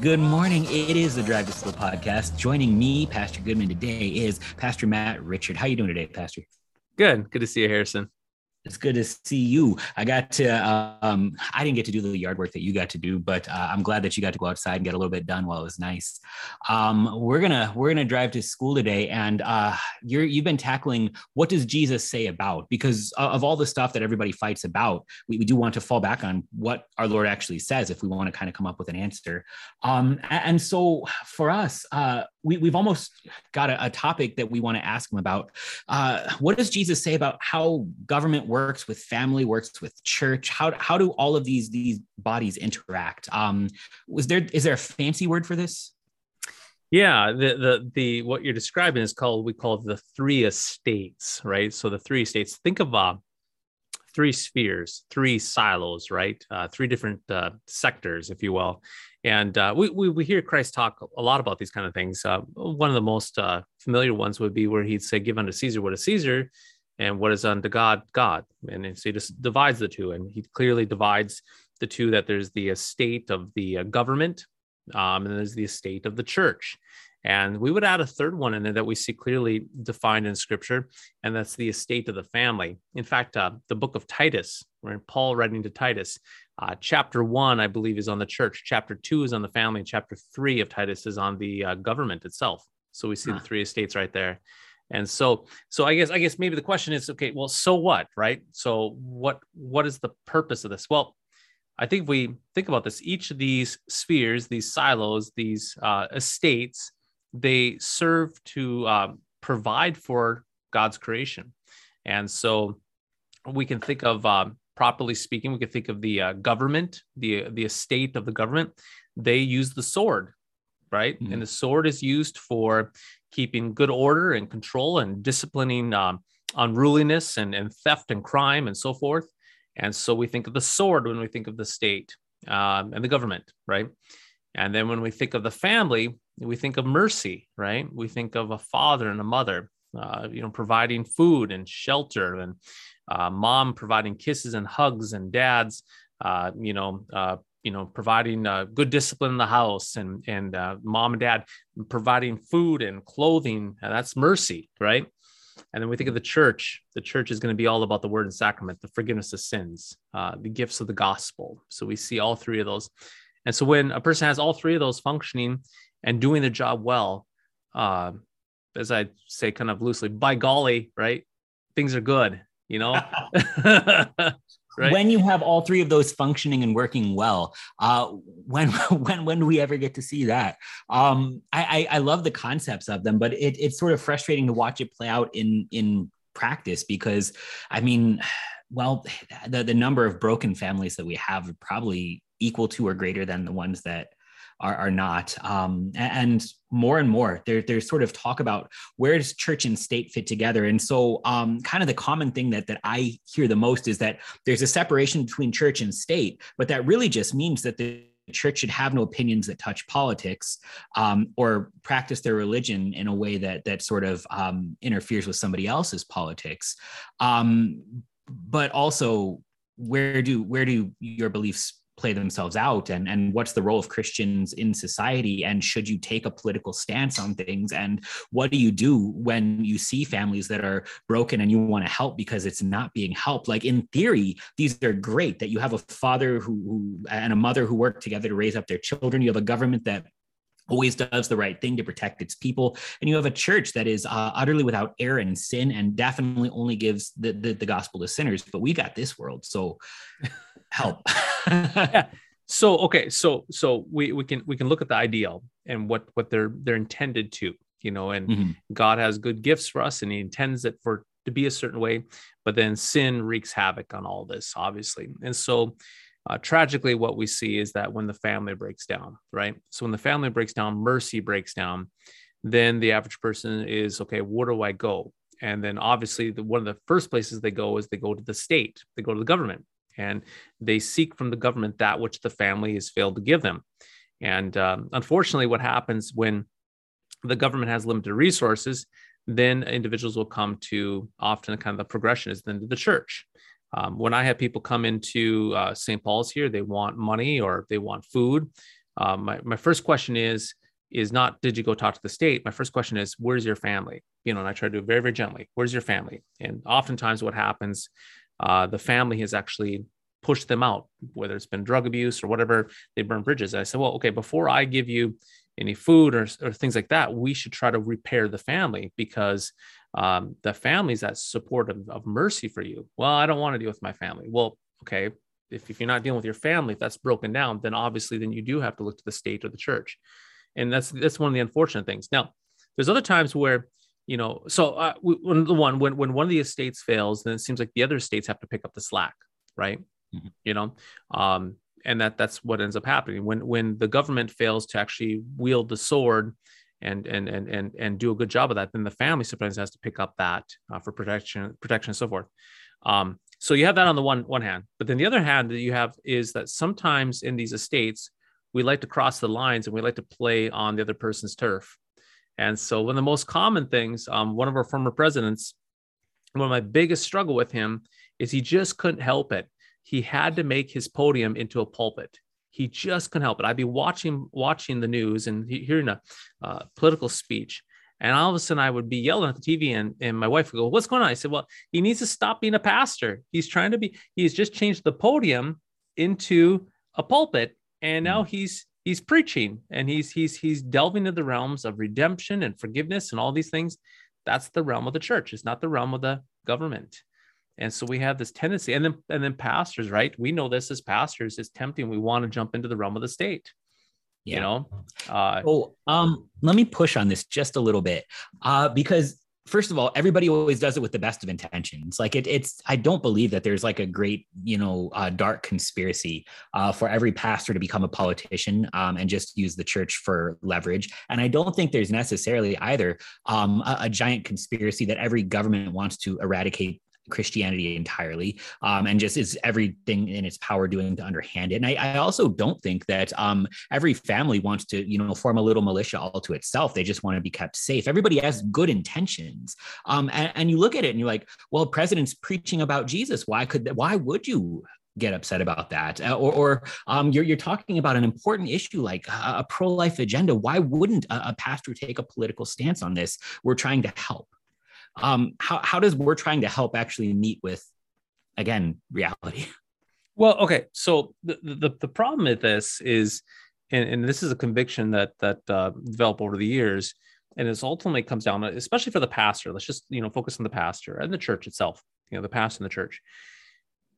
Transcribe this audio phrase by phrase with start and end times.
[0.00, 0.64] Good morning.
[0.64, 2.36] It is the Drive to School podcast.
[2.36, 5.56] Joining me, Pastor Goodman, today is Pastor Matt Richard.
[5.56, 6.42] How you doing today, Pastor?
[6.96, 7.30] Good.
[7.30, 8.10] Good to see you, Harrison.
[8.64, 9.76] It's good to see you.
[9.96, 10.48] I got to,
[11.02, 13.48] um, I didn't get to do the yard work that you got to do, but
[13.48, 15.46] uh, I'm glad that you got to go outside and get a little bit done
[15.46, 16.20] while it was nice.
[16.68, 21.10] Um, we're gonna we're gonna drive to school today, and uh, you're you've been tackling
[21.34, 25.38] what does Jesus say about because of all the stuff that everybody fights about, we,
[25.38, 28.32] we do want to fall back on what our Lord actually says if we want
[28.32, 29.44] to kind of come up with an answer.
[29.82, 33.12] Um, and so for us, uh, we, we've almost
[33.52, 35.50] got a, a topic that we want to ask him about.
[35.88, 40.48] Uh, what does Jesus say about how government works with family, works with church?
[40.48, 43.28] How, how do all of these these bodies interact?
[43.32, 43.68] Um,
[44.08, 45.92] was there is there a fancy word for this?
[46.90, 51.72] Yeah, the the the what you're describing is called we call the three estates, right?
[51.72, 52.58] So the three estates.
[52.58, 53.14] Think of uh,
[54.14, 56.44] three spheres, three silos, right?
[56.50, 58.82] Uh, three different uh, sectors, if you will.
[59.24, 62.24] And uh, we, we, we hear Christ talk a lot about these kind of things.
[62.24, 65.52] Uh, one of the most uh, familiar ones would be where he'd say, "Give unto
[65.52, 66.50] Caesar what is Caesar,
[66.98, 70.42] and what is unto God, God." And so he just divides the two, and he
[70.52, 71.42] clearly divides
[71.78, 72.10] the two.
[72.10, 74.46] That there's the estate of the uh, government,
[74.92, 76.76] um, and there's the estate of the church.
[77.24, 80.34] And we would add a third one in there that we see clearly defined in
[80.34, 80.88] scripture,
[81.22, 82.78] and that's the estate of the family.
[82.94, 86.18] In fact, uh, the book of Titus, where Paul writing to Titus,
[86.60, 88.62] uh, chapter one, I believe, is on the church.
[88.64, 89.80] Chapter two is on the family.
[89.80, 92.66] And chapter three of Titus is on the uh, government itself.
[92.90, 93.38] So we see huh.
[93.38, 94.40] the three estates right there.
[94.90, 98.08] And so, so I guess, I guess maybe the question is, okay, well, so what,
[98.16, 98.42] right?
[98.50, 100.90] So what, what is the purpose of this?
[100.90, 101.16] Well,
[101.78, 103.00] I think we think about this.
[103.00, 106.92] Each of these spheres, these silos, these uh, estates,
[107.32, 111.52] they serve to um, provide for God's creation.
[112.04, 112.78] And so
[113.46, 117.46] we can think of, um, properly speaking, we can think of the uh, government, the
[117.50, 118.70] the estate of the government.
[119.16, 120.32] They use the sword,
[120.90, 121.20] right?
[121.20, 121.32] Mm-hmm.
[121.32, 122.92] And the sword is used for
[123.30, 126.20] keeping good order and control and disciplining um,
[126.56, 129.26] unruliness and, and theft and crime and so forth.
[129.76, 132.14] And so we think of the sword when we think of the state
[132.48, 133.88] um, and the government, right?
[134.54, 137.86] And then when we think of the family, we think of mercy, right?
[137.92, 142.36] We think of a father and a mother, uh, you know, providing food and shelter,
[142.36, 142.54] and
[143.10, 145.82] uh, mom providing kisses and hugs, and dads,
[146.24, 150.56] uh, you know, uh, you know, providing uh, good discipline in the house, and and
[150.56, 151.44] uh, mom and dad
[151.88, 153.76] providing food and clothing.
[153.82, 155.06] And that's mercy, right?
[155.74, 156.82] And then we think of the church.
[156.94, 159.40] The church is going to be all about the word and sacrament, the forgiveness of
[159.40, 161.62] sins, the gifts of the gospel.
[161.68, 162.88] So we see all three of those.
[163.44, 165.60] And so when a person has all three of those functioning
[166.02, 167.26] and doing the job well,
[167.74, 168.12] uh,
[168.76, 171.24] as I say kind of loosely, by golly, right?
[171.76, 173.00] Things are good, you know?
[174.78, 174.92] Right?
[174.92, 179.40] When you have all three of those functioning and working well, uh, when when when
[179.40, 180.56] do we ever get to see that?
[180.88, 184.46] Um, I, I, I love the concepts of them, but it, it's sort of frustrating
[184.46, 187.34] to watch it play out in in practice because,
[187.70, 188.22] I mean,
[188.70, 189.04] well,
[189.46, 193.44] the the number of broken families that we have probably equal to or greater than
[193.44, 194.08] the ones that
[194.62, 195.36] are, are not.
[195.44, 199.78] Um, and more and more, there, there's sort of talk about where does church and
[199.78, 200.64] state fit together.
[200.64, 203.98] And so, um, kind of the common thing that that I hear the most is
[203.98, 208.06] that there's a separation between church and state, but that really just means that the
[208.30, 210.58] church should have no opinions that touch politics
[210.96, 215.36] um, or practice their religion in a way that that sort of um, interferes with
[215.36, 216.76] somebody else's politics.
[217.20, 217.82] Um,
[218.28, 219.40] but also,
[219.76, 222.90] where do where do your beliefs play themselves out?
[222.90, 225.44] And and what's the role of christians in society?
[225.44, 227.72] And should you take a political stance on things?
[227.72, 231.84] And what do you do when you see families that are broken and you want
[231.84, 233.48] to help because it's not being helped?
[233.48, 237.36] Like in theory these are great that you have a father who, who and a
[237.36, 239.22] mother who work together to raise up their children.
[239.22, 240.06] You have a government that
[240.68, 242.76] always does the right thing to protect its people.
[243.00, 246.50] And you have a church that is uh, utterly without error and sin and definitely
[246.50, 248.42] only gives the, the, the gospel to sinners.
[248.50, 249.78] But we got this world so
[250.72, 251.02] help.
[251.46, 252.06] Yeah.
[252.46, 253.08] So okay.
[253.08, 256.52] So so we we can we can look at the ideal and what what they're
[256.54, 258.50] they're intended to you know and mm-hmm.
[258.72, 261.80] god has good gifts for us and he intends it for to be a certain
[261.80, 262.02] way
[262.44, 265.08] but then sin wreaks havoc on all this obviously.
[265.22, 265.76] And so
[266.28, 269.54] uh, tragically what we see is that when the family breaks down right?
[269.70, 271.90] So when the family breaks down mercy breaks down
[272.44, 275.12] then the average person is okay where do i go?
[275.40, 278.22] And then obviously the, one of the first places they go is they go to
[278.22, 279.64] the state they go to the government
[279.98, 280.22] and
[280.60, 283.62] they seek from the government that which the family has failed to give them.
[284.20, 286.46] And um, unfortunately, what happens when
[287.24, 288.86] the government has limited resources,
[289.26, 293.26] then individuals will come to often kind of the progression is then to the church.
[293.74, 296.02] Um, when I have people come into uh, St.
[296.02, 298.50] Paul's here, they want money or they want food.
[298.96, 300.54] uh, my, my first question is
[300.90, 303.56] is not did you go talk to the state my first question is where's your
[303.56, 306.22] family you know and i try to do it very very gently where's your family
[306.40, 307.88] and oftentimes what happens
[308.42, 309.84] uh, the family has actually
[310.22, 313.54] pushed them out whether it's been drug abuse or whatever they burn bridges.
[313.54, 315.16] And i said well okay before i give you
[315.58, 319.52] any food or, or things like that we should try to repair the family because
[319.94, 322.86] um, the family's that support of, of mercy for you.
[322.96, 324.28] Well i don't want to deal with my family.
[324.30, 325.10] Well okay
[325.50, 328.32] if, if you're not dealing with your family if that's broken down then obviously then
[328.32, 329.98] you do have to look to the state or the church.
[330.56, 332.08] And that's that's one of the unfortunate things.
[332.12, 332.32] Now
[332.76, 333.66] there's other times where
[334.06, 337.34] you know so uh, when the one when, when one of the estates fails then
[337.34, 339.14] it seems like the other states have to pick up the slack
[339.56, 339.78] right
[340.14, 340.28] mm-hmm.
[340.44, 340.74] you know
[341.12, 345.22] um and that that's what ends up happening when when the government fails to actually
[345.36, 346.34] wield the sword
[346.80, 349.56] and and and and and do a good job of that then the family sometimes
[349.56, 352.26] has to pick up that uh, for protection protection and so forth
[352.84, 355.50] um so you have that on the one one hand but then the other hand
[355.50, 358.10] that you have is that sometimes in these estates
[358.52, 361.34] we like to cross the lines and we like to play on the other person's
[361.34, 361.76] turf.
[362.42, 365.54] And so, one of the most common things, um, one of our former presidents,
[366.32, 367.82] one of my biggest struggle with him
[368.18, 369.48] is he just couldn't help it.
[369.84, 372.18] He had to make his podium into a pulpit.
[372.50, 373.46] He just couldn't help it.
[373.46, 376.00] I'd be watching watching the news and hearing a
[376.42, 377.62] uh, political speech,
[378.00, 380.26] and all of a sudden I would be yelling at the TV, and, and my
[380.26, 382.58] wife would go, "What's going on?" I said, "Well, he needs to stop being a
[382.58, 383.22] pastor.
[383.30, 383.96] He's trying to be.
[384.16, 385.60] He's just changed the podium
[385.96, 386.66] into
[386.96, 388.26] a pulpit, and now mm.
[388.26, 393.12] he's he's preaching and he's he's he's delving into the realms of redemption and forgiveness
[393.12, 393.78] and all these things.
[394.26, 395.32] That's the realm of the church.
[395.32, 397.02] It's not the realm of the government.
[397.58, 400.18] And so we have this tendency and then and then pastors right?
[400.18, 401.38] We know this as pastors.
[401.38, 401.88] Is tempting.
[401.88, 403.50] We want to jump into the realm of the state
[404.24, 404.36] yeah.
[404.36, 404.68] you know?
[405.08, 408.04] Uh, oh um let me push on this just a little bit
[408.42, 411.98] uh because first of all, everybody always does it with the best of intentions.
[411.98, 415.42] Like it, it's, I don't believe that there's like a great, you know, uh, dark
[415.42, 416.24] conspiracy
[416.54, 420.38] uh, for every pastor to become a politician um, and just use the church for
[420.42, 420.92] leverage.
[421.10, 425.72] And I don't think there's necessarily either um, a, a giant conspiracy that every government
[425.72, 431.04] wants to eradicate Christianity entirely, um, and just is everything in its power doing to
[431.04, 431.56] underhand it.
[431.56, 435.38] And I, I also don't think that um, every family wants to, you know, form
[435.38, 436.74] a little militia all to itself.
[436.74, 437.88] They just want to be kept safe.
[437.88, 439.56] Everybody has good intentions,
[439.86, 443.26] um, and, and you look at it and you're like, well, president's preaching about Jesus.
[443.26, 443.74] Why could?
[443.76, 444.64] Why would you
[444.98, 448.82] get upset about that uh, or, or um, you're, you're talking about an important issue
[448.82, 452.92] like a, a pro-life agenda why wouldn't a, a, pastor take a political stance on
[452.92, 454.28] this we're trying to help
[454.96, 457.64] um, how, how does we're trying to help actually meet with
[458.36, 459.46] again reality.
[460.14, 463.22] Well okay so the, the, the problem with this is
[463.70, 466.94] and, and this is a conviction that that uh, developed over the years
[467.38, 470.44] and it ultimately comes down especially for the pastor let's just you know focus on
[470.44, 473.00] the pastor and the church itself you know the pastor and the church.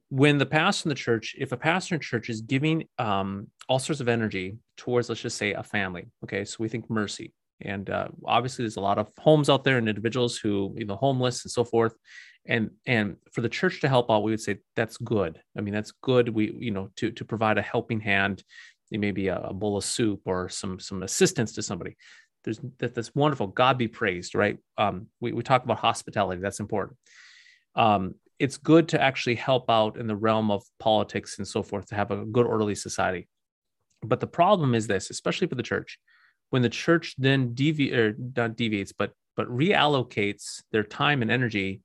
[0.09, 3.81] When the pastor in the church if a pastor in church is giving um, all
[3.81, 7.89] sorts of energy towards let's just say a family okay so we think mercy and
[7.89, 11.45] uh, obviously, there's a lot of homes out there and individuals who, you know, homeless
[11.45, 11.95] and so forth.
[12.47, 15.41] And and for the church to help out, we would say that's good.
[15.57, 16.29] I mean, that's good.
[16.29, 18.43] We, you know, to to provide a helping hand,
[18.91, 21.97] maybe a, a bowl of soup or some some assistance to somebody.
[22.43, 23.47] There's that that's wonderful.
[23.47, 24.59] God be praised, right?
[24.77, 26.43] Um, we we talk about hospitality.
[26.43, 26.99] That's important.
[27.77, 31.87] Um, it's good to actually help out in the realm of politics and so forth
[31.87, 33.29] to have a good orderly society.
[34.03, 35.99] But the problem is this, especially for the church
[36.51, 41.81] when the church then deviates or not deviates but but reallocates their time and energy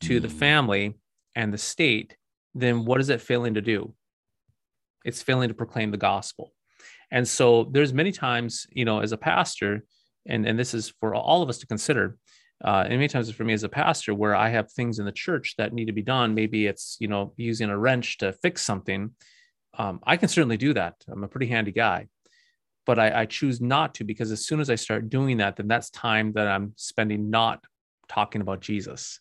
[0.00, 0.22] to mm.
[0.22, 0.94] the family
[1.34, 2.16] and the state
[2.54, 3.94] then what is it failing to do?
[5.04, 6.52] It's failing to proclaim the gospel.
[7.12, 9.84] And so there's many times you know as a pastor
[10.26, 12.16] and and this is for all of us to consider
[12.62, 15.12] uh, and many times for me as a pastor where i have things in the
[15.12, 16.34] church that need to be done.
[16.34, 19.14] Maybe it's you know using a wrench to fix something.
[19.78, 20.94] Um, i can certainly do that.
[21.08, 22.08] I'm a pretty handy guy
[22.86, 25.68] but I, I choose not to because as soon as I start doing that, then
[25.68, 27.64] that's time that I'm spending not
[28.08, 29.20] talking about Jesus,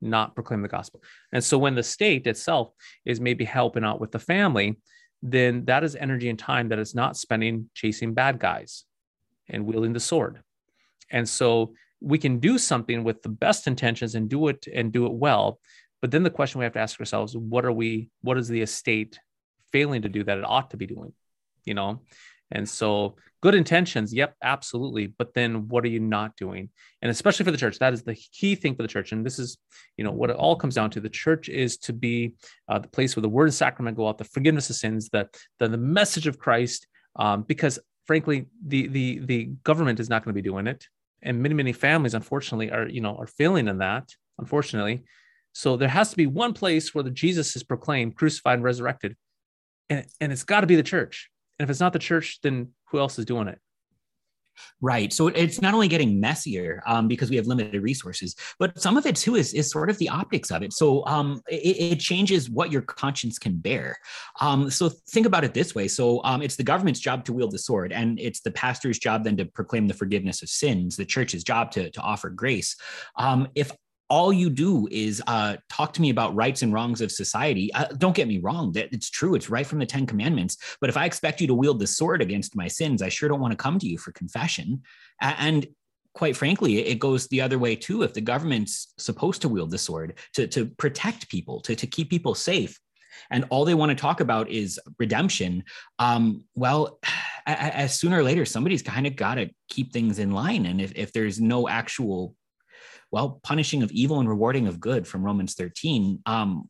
[0.00, 1.02] not proclaiming the gospel.
[1.32, 2.72] And so when the state itself
[3.04, 4.78] is maybe helping out with the family,
[5.22, 8.84] then that is energy and time that is not spending chasing bad guys
[9.48, 10.40] and wielding the sword.
[11.10, 15.06] And so we can do something with the best intentions and do it and do
[15.06, 15.60] it well.
[16.00, 18.62] But then the question we have to ask ourselves, what are we, what is the
[18.62, 19.20] estate
[19.70, 21.12] failing to do that it ought to be doing?
[21.64, 22.00] You know,
[22.52, 25.06] and so, good intentions, yep, absolutely.
[25.06, 26.68] But then, what are you not doing?
[27.00, 29.10] And especially for the church, that is the key thing for the church.
[29.12, 29.56] And this is,
[29.96, 31.00] you know, what it all comes down to.
[31.00, 32.34] The church is to be
[32.68, 35.28] uh, the place where the word and sacrament go out, the forgiveness of sins, the
[35.58, 36.86] the, the message of Christ.
[37.16, 40.86] Um, because frankly, the the the government is not going to be doing it,
[41.22, 44.10] and many many families, unfortunately, are you know are failing in that.
[44.38, 45.04] Unfortunately,
[45.54, 49.16] so there has to be one place where the Jesus is proclaimed, crucified, and resurrected,
[49.88, 52.70] and and it's got to be the church And if it's not the church, then
[52.90, 53.58] who else is doing it?
[54.80, 55.12] Right.
[55.12, 59.06] So it's not only getting messier um, because we have limited resources, but some of
[59.06, 60.72] it too is, is sort of the optics of it.
[60.72, 63.96] So um, it, it, changes what your conscience can bear.
[64.40, 65.86] Um, so think about it this way.
[65.88, 69.24] So um, it's the government's job to wield the sword, and it's the pastor's job
[69.24, 72.76] then to proclaim the forgiveness of sins, the church's job to, to offer grace.
[73.16, 73.70] Um, if
[74.12, 77.72] all you do is uh, talk to me about rights and wrongs of society.
[77.72, 79.34] Uh, don't get me wrong, that it's true.
[79.34, 80.58] It's right from the Ten Commandments.
[80.82, 83.40] But if I expect you to wield the sword against my sins, I sure don't
[83.40, 84.82] want to come to you for confession.
[85.22, 85.66] And
[86.12, 88.02] quite frankly, it goes the other way too.
[88.02, 92.10] If the government's supposed to wield the sword to, to protect people, to, to keep
[92.10, 92.78] people safe,
[93.30, 95.64] and all they want to talk about is redemption,
[95.98, 96.98] um, well,
[97.46, 100.66] as sooner or later, somebody's kind of got to keep things in line.
[100.66, 102.36] And if, if there's no actual
[103.12, 106.20] well, punishing of evil and rewarding of good from Romans 13.
[106.26, 106.68] Um,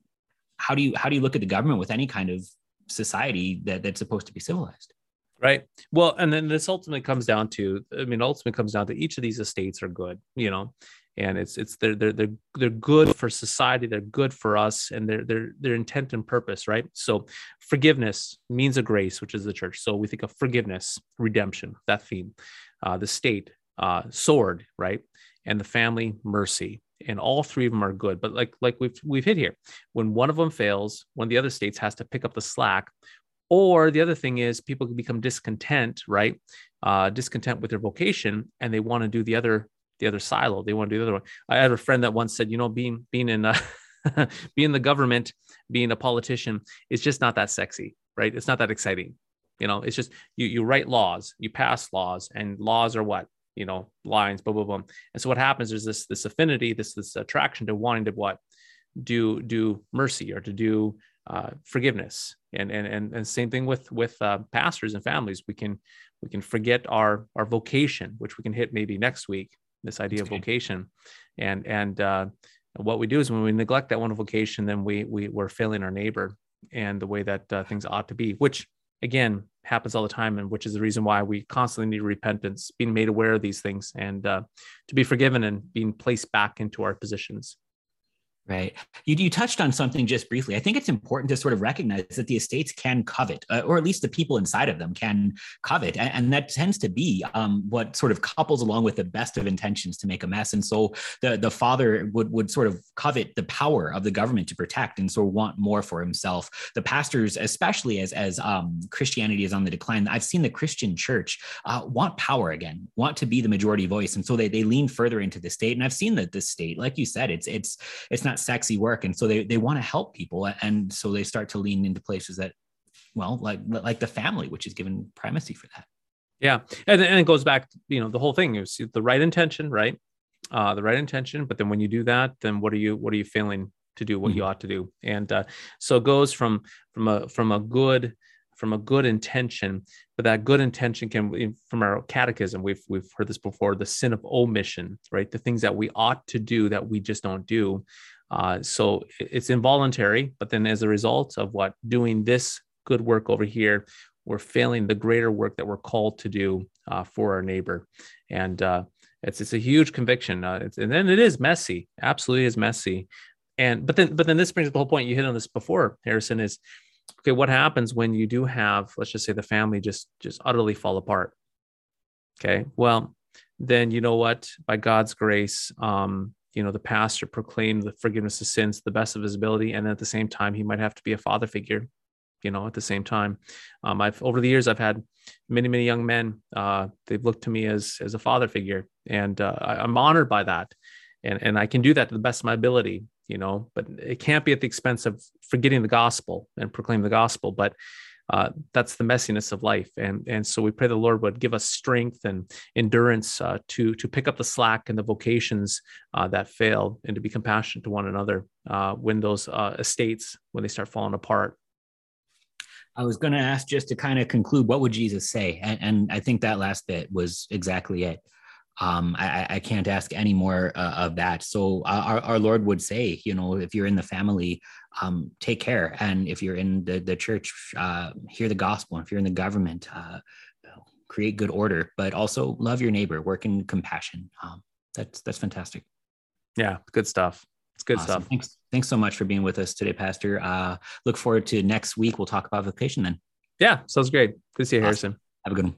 [0.59, 2.47] how do you how do you look at the government with any kind of
[2.89, 4.93] society that, that's supposed to be civilized?
[5.41, 5.65] Right.
[5.91, 9.19] Well, and then this ultimately comes down to, I mean, ultimately comes down to each
[9.19, 10.73] of these estates are good, you know,
[11.17, 15.09] and it's it's they're they're they're they're good for society, they're good for us, and
[15.09, 16.87] they're they're they're intent and purpose, right?
[16.93, 17.27] So
[17.59, 19.81] forgiveness means of grace, which is the church.
[19.81, 22.35] So we think of forgiveness, redemption, that theme,
[22.83, 25.01] uh, the state, uh, sword, right?
[25.47, 26.81] And the family mercy.
[27.07, 28.21] And all three of them are good.
[28.21, 29.57] But like like we've we've hit here
[29.93, 32.41] when one of them fails one of the other states has to pick up the
[32.41, 32.91] slack
[33.51, 36.41] or the other thing is people can become discontent right?
[36.83, 39.69] Uh, discontent with their vocation and they want to do the other
[39.99, 40.63] the other silo.
[40.63, 41.23] They want to do the other one.
[41.49, 43.59] I had a friend that once said you know being being in uh,
[44.57, 45.33] being the government
[45.71, 48.35] being a politician is just not that sexy right?
[48.35, 49.15] It's not that exciting.
[49.59, 53.27] You know it's just you you write laws you pass laws and laws are what
[53.55, 54.85] you know lines boom boom boom.
[55.15, 58.39] And so what happens is this this affinity this this attraction to wanting to what?
[59.03, 62.37] Do do mercy or to do uh, forgiveness.
[62.53, 65.43] And, and and and same thing with with uh, pastors and families.
[65.49, 65.81] We can
[66.23, 69.51] we can forget our our vocation which we can hit maybe next week
[69.85, 70.35] this idea okay.
[70.35, 70.91] of vocation.
[71.39, 72.27] And and uh,
[72.77, 75.83] what we do is when we neglect that one vocation then we we we're failing
[75.83, 76.37] our neighbor
[76.73, 78.67] and the way that uh, things ought to be which
[79.03, 82.71] again happens all the time and which is the reason why we constantly need repentance
[82.79, 84.43] being made aware of these things and uh,
[84.89, 87.57] to be forgiven and being placed back into our positions
[88.49, 88.75] Right.
[89.05, 90.57] You, you touched on something just briefly.
[90.57, 93.79] I think it's important to sort of recognize that the estates can covet, uh, or
[93.79, 95.97] at least the people inside of them can covet.
[95.97, 99.39] And, and that tends to be um, what sort of couples along with the best
[99.39, 100.55] of intentions to make a mess.
[100.55, 104.49] And so the, the father would, would sort of covet the power of the government
[104.49, 106.51] to protect and so want more for himself.
[106.75, 110.97] The pastors, especially as, as um, Christianity is on the decline, I've seen the Christian
[110.97, 114.17] church uh, want power again, want to be the majority voice.
[114.17, 115.77] And so they, they lean further into the state.
[115.77, 117.79] And I've seen that the state, like you said, it's, it's,
[118.11, 121.13] it's not not sexy work and so they, they want to help people and so
[121.13, 122.53] they start to lean into places that
[123.15, 125.85] well like like the family which is given primacy for that.
[126.41, 129.71] Yeah and, and it goes back you know the whole thing is the right intention
[129.71, 129.99] right?
[130.51, 133.13] Uh the right intention but then when you do that then what are you what
[133.13, 134.39] are you failing to do what mm-hmm.
[134.39, 134.93] you ought to do?
[135.03, 135.45] And uh,
[135.79, 136.63] so it goes from
[136.93, 138.15] from a from a good
[138.57, 139.83] from a good intention
[140.17, 144.13] but that good intention can from our catechism we've we've heard this before the sin
[144.13, 145.31] of omission right?
[145.31, 147.85] The things that we ought to do that we just don't do
[148.33, 153.29] uh, so it's involuntary, but then as a result of what doing this good work
[153.29, 153.87] over here,
[154.25, 157.87] we're failing the greater work that we're called to do uh, for our neighbor.
[158.31, 158.85] And uh,
[159.23, 160.45] it's it's a huge conviction.
[160.45, 163.07] Uh, and then it is messy, absolutely is messy.
[163.59, 165.47] And but then but then this brings up the whole point you hit on this
[165.47, 166.59] before, Harrison, is
[167.21, 170.75] okay, what happens when you do have, let's just say the family just just utterly
[170.75, 171.35] fall apart?
[172.41, 173.15] Okay, well,
[173.59, 174.49] then you know what?
[174.67, 178.91] By God's grace, um, you know the pastor proclaim the forgiveness of sins to the
[178.91, 181.19] best of his ability and at the same time he might have to be a
[181.19, 181.89] father figure
[182.43, 183.39] you know at the same time.
[183.85, 185.03] Um, i've over the years i've had
[185.49, 189.41] many many young men uh, they've looked to me as as a father figure and
[189.41, 190.73] uh, I, am honored by that
[191.25, 193.87] and and i can do that to the best of my ability you know but
[193.99, 197.75] it can't be at the expense of forgetting the gospel and proclaim the gospel but
[198.33, 199.91] uh, that's the messiness of life.
[199.97, 203.95] And, and so we pray the Lord would give us strength and endurance uh, to,
[203.95, 205.83] to pick up the slack and the vocations
[206.15, 210.37] uh, that fail and to be compassionate to one another uh, when those uh, estates,
[210.53, 211.59] when they start falling apart.
[212.97, 215.61] I was going to ask just to kind of conclude, what would Jesus say?
[215.63, 218.21] And, and I think that last bit was exactly it
[218.81, 221.43] um, I, I, can't ask any more uh, of that.
[221.43, 224.63] So uh, our, our Lord would say, you know, if you're in the family,
[225.01, 225.95] um, take care.
[226.01, 228.97] And if you're in the, the church, uh, hear the gospel.
[228.97, 230.21] And if you're in the government, uh,
[231.09, 234.31] create good order, but also love your neighbor, work in compassion.
[234.43, 234.63] Um,
[234.95, 235.85] that's, that's fantastic.
[236.57, 236.79] Yeah.
[236.93, 237.45] Good stuff.
[237.75, 238.07] It's good awesome.
[238.07, 238.27] stuff.
[238.29, 238.57] Thanks.
[238.71, 240.41] Thanks so much for being with us today, Pastor.
[240.41, 242.19] Uh, look forward to next week.
[242.19, 243.21] We'll talk about vocation then.
[243.59, 244.31] Yeah, sounds great.
[244.55, 244.87] Good to see you, awesome.
[244.87, 245.17] Harrison.
[245.45, 245.77] Have a good one.